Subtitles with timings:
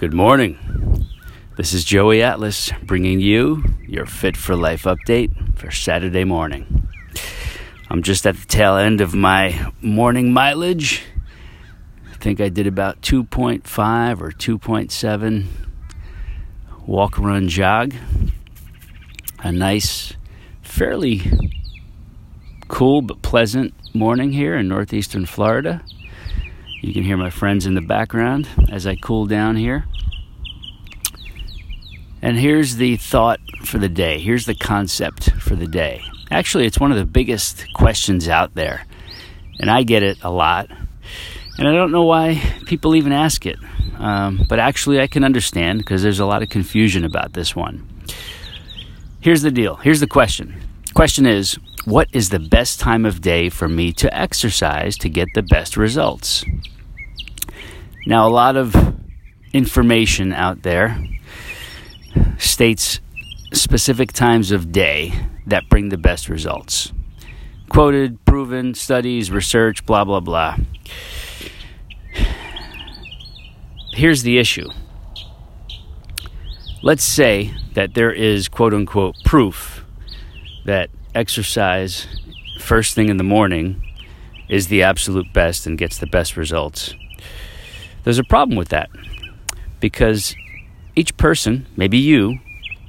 [0.00, 0.56] Good morning.
[1.58, 6.88] This is Joey Atlas bringing you your Fit for Life update for Saturday morning.
[7.90, 11.02] I'm just at the tail end of my morning mileage.
[12.10, 15.44] I think I did about 2.5 or 2.7
[16.86, 17.92] walk, run, jog.
[19.40, 20.14] A nice,
[20.62, 21.30] fairly
[22.68, 25.82] cool but pleasant morning here in northeastern Florida.
[26.80, 29.84] You can hear my friends in the background as I cool down here.
[32.22, 34.18] And here's the thought for the day.
[34.18, 36.02] Here's the concept for the day.
[36.30, 38.86] Actually, it's one of the biggest questions out there.
[39.58, 40.70] And I get it a lot.
[41.58, 43.58] And I don't know why people even ask it.
[43.98, 47.86] Um, but actually, I can understand because there's a lot of confusion about this one.
[49.20, 49.76] Here's the deal.
[49.76, 50.62] Here's the question.
[50.94, 55.28] Question is, what is the best time of day for me to exercise to get
[55.34, 56.44] the best results?
[58.06, 58.74] Now, a lot of
[59.52, 60.98] information out there
[62.38, 63.00] states
[63.52, 65.12] specific times of day
[65.46, 66.92] that bring the best results.
[67.68, 70.56] Quoted, proven, studies, research, blah, blah, blah.
[73.92, 74.68] Here's the issue.
[76.82, 79.84] Let's say that there is quote unquote proof
[80.64, 82.06] that exercise
[82.58, 83.82] first thing in the morning
[84.48, 86.94] is the absolute best and gets the best results.
[88.04, 88.90] There's a problem with that
[89.80, 90.34] because
[90.96, 92.40] each person, maybe you,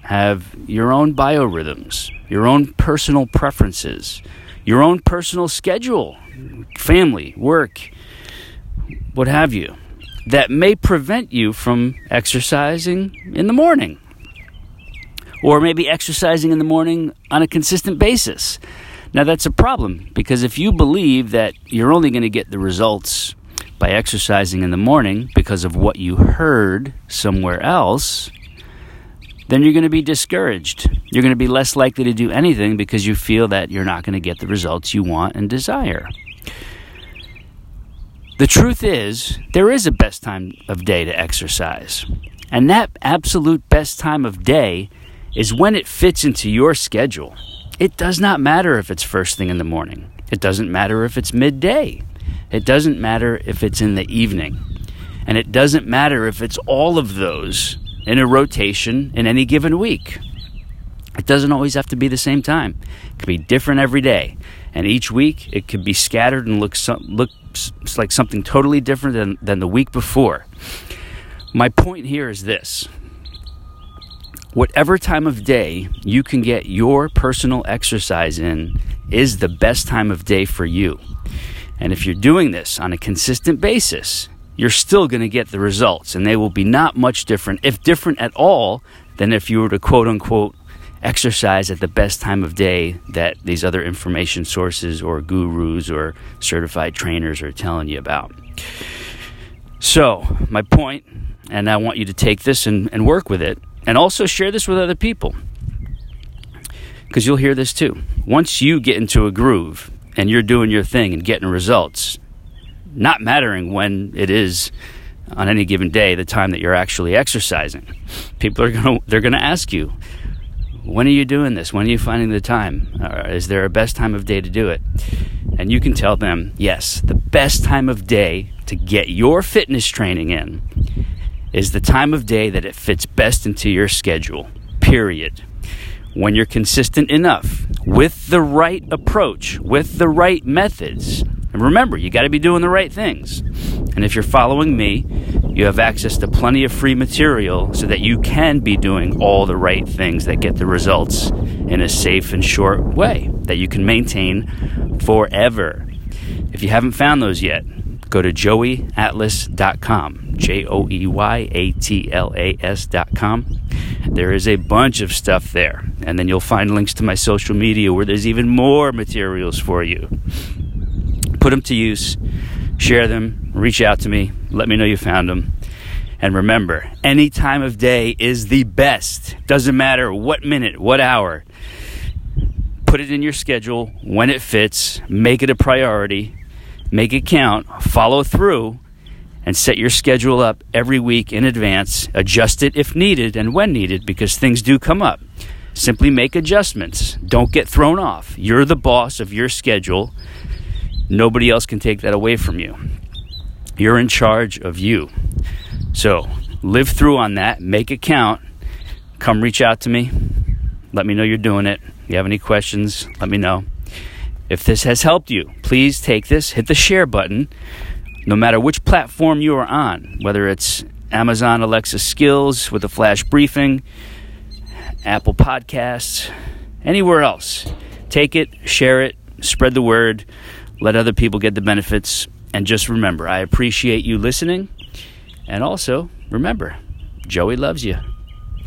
[0.04, 4.22] have your own biorhythms, your own personal preferences,
[4.66, 6.18] your own personal schedule,
[6.78, 7.92] family, work,
[9.14, 9.76] what have you,
[10.28, 14.00] that may prevent you from exercising in the morning.
[15.44, 18.60] Or maybe exercising in the morning on a consistent basis.
[19.14, 22.60] Now, that's a problem because if you believe that you're only going to get the
[22.60, 23.36] results
[23.82, 28.30] by exercising in the morning because of what you heard somewhere else,
[29.50, 30.88] then you're going to be discouraged.
[31.12, 34.04] You're going to be less likely to do anything because you feel that you're not
[34.04, 36.08] going to get the results you want and desire.
[38.38, 42.06] The truth is, there is a best time of day to exercise.
[42.52, 44.92] And that absolute best time of day
[45.36, 47.36] is when it fits into your schedule.
[47.80, 50.12] It does not matter if it's first thing in the morning.
[50.32, 52.04] It doesn't matter if it's midday.
[52.52, 54.60] It doesn't matter if it's in the evening.
[55.26, 59.80] And it doesn't matter if it's all of those in a rotation in any given
[59.80, 60.20] week.
[61.18, 62.80] It doesn't always have to be the same time.
[63.12, 64.38] It could be different every day.
[64.74, 69.38] And each week it could be scattered and look looks like something totally different than,
[69.42, 70.46] than the week before.
[71.54, 72.88] My point here is this
[74.54, 78.80] whatever time of day you can get your personal exercise in
[79.10, 81.00] is the best time of day for you.
[81.82, 85.60] And if you're doing this on a consistent basis, you're still going to get the
[85.60, 88.84] results, and they will be not much different, if different at all,
[89.18, 90.56] than if you were to quote unquote
[91.02, 96.14] exercise at the best time of day that these other information sources or gurus or
[96.40, 98.32] certified trainers are telling you about.
[99.80, 101.04] So, my point,
[101.50, 104.52] and I want you to take this and, and work with it, and also share
[104.52, 105.34] this with other people,
[107.08, 108.04] because you'll hear this too.
[108.28, 112.20] Once you get into a groove, and you're doing your thing and getting results,
[112.94, 114.72] not mattering when it is
[115.36, 117.96] on any given day, the time that you're actually exercising.
[118.40, 119.94] People are going to they're going to ask you,
[120.84, 121.72] when are you doing this?
[121.72, 123.00] When are you finding the time?
[123.02, 124.82] Uh, is there a best time of day to do it?
[125.58, 129.88] And you can tell them, yes, the best time of day to get your fitness
[129.88, 130.62] training in
[131.54, 134.50] is the time of day that it fits best into your schedule.
[134.80, 135.44] Period
[136.14, 141.24] when you're consistent enough with the right approach, with the right methods.
[141.54, 143.40] And remember, you got to be doing the right things.
[143.96, 145.06] And if you're following me,
[145.54, 149.46] you have access to plenty of free material so that you can be doing all
[149.46, 153.68] the right things that get the results in a safe and short way that you
[153.68, 155.86] can maintain forever.
[156.54, 157.66] If you haven't found those yet,
[158.10, 163.61] go to joeyatlas.com, J O E Y A T L A S.com.
[164.10, 165.86] There is a bunch of stuff there.
[166.04, 169.84] And then you'll find links to my social media where there's even more materials for
[169.84, 170.10] you.
[171.40, 172.18] Put them to use,
[172.78, 175.54] share them, reach out to me, let me know you found them.
[176.20, 179.36] And remember, any time of day is the best.
[179.48, 181.44] Doesn't matter what minute, what hour.
[182.86, 186.36] Put it in your schedule when it fits, make it a priority,
[186.92, 188.80] make it count, follow through,
[189.46, 192.08] and set your schedule up every week in advance.
[192.14, 195.20] Adjust it if needed and when needed because things do come up.
[195.74, 197.18] Simply make adjustments.
[197.26, 198.38] Don't get thrown off.
[198.38, 200.12] You're the boss of your schedule.
[201.10, 202.78] Nobody else can take that away from you.
[203.78, 205.10] You're in charge of you.
[205.94, 206.28] So,
[206.62, 208.42] live through on that, make it count.
[209.20, 210.12] Come reach out to me.
[210.94, 211.80] Let me know you're doing it.
[212.04, 213.64] If you have any questions, let me know.
[214.50, 217.48] If this has helped you, please take this, hit the share button,
[218.26, 223.24] no matter which platform you are on, whether it's Amazon Alexa Skills with a flash
[223.24, 223.84] briefing,
[225.04, 226.32] Apple Podcasts,
[226.84, 227.72] anywhere else.
[228.10, 230.26] Take it, share it, spread the word,
[230.80, 232.28] let other people get the benefits.
[232.54, 234.70] And just remember, I appreciate you listening.
[235.48, 236.78] And also, remember,
[237.28, 237.98] Joey loves you.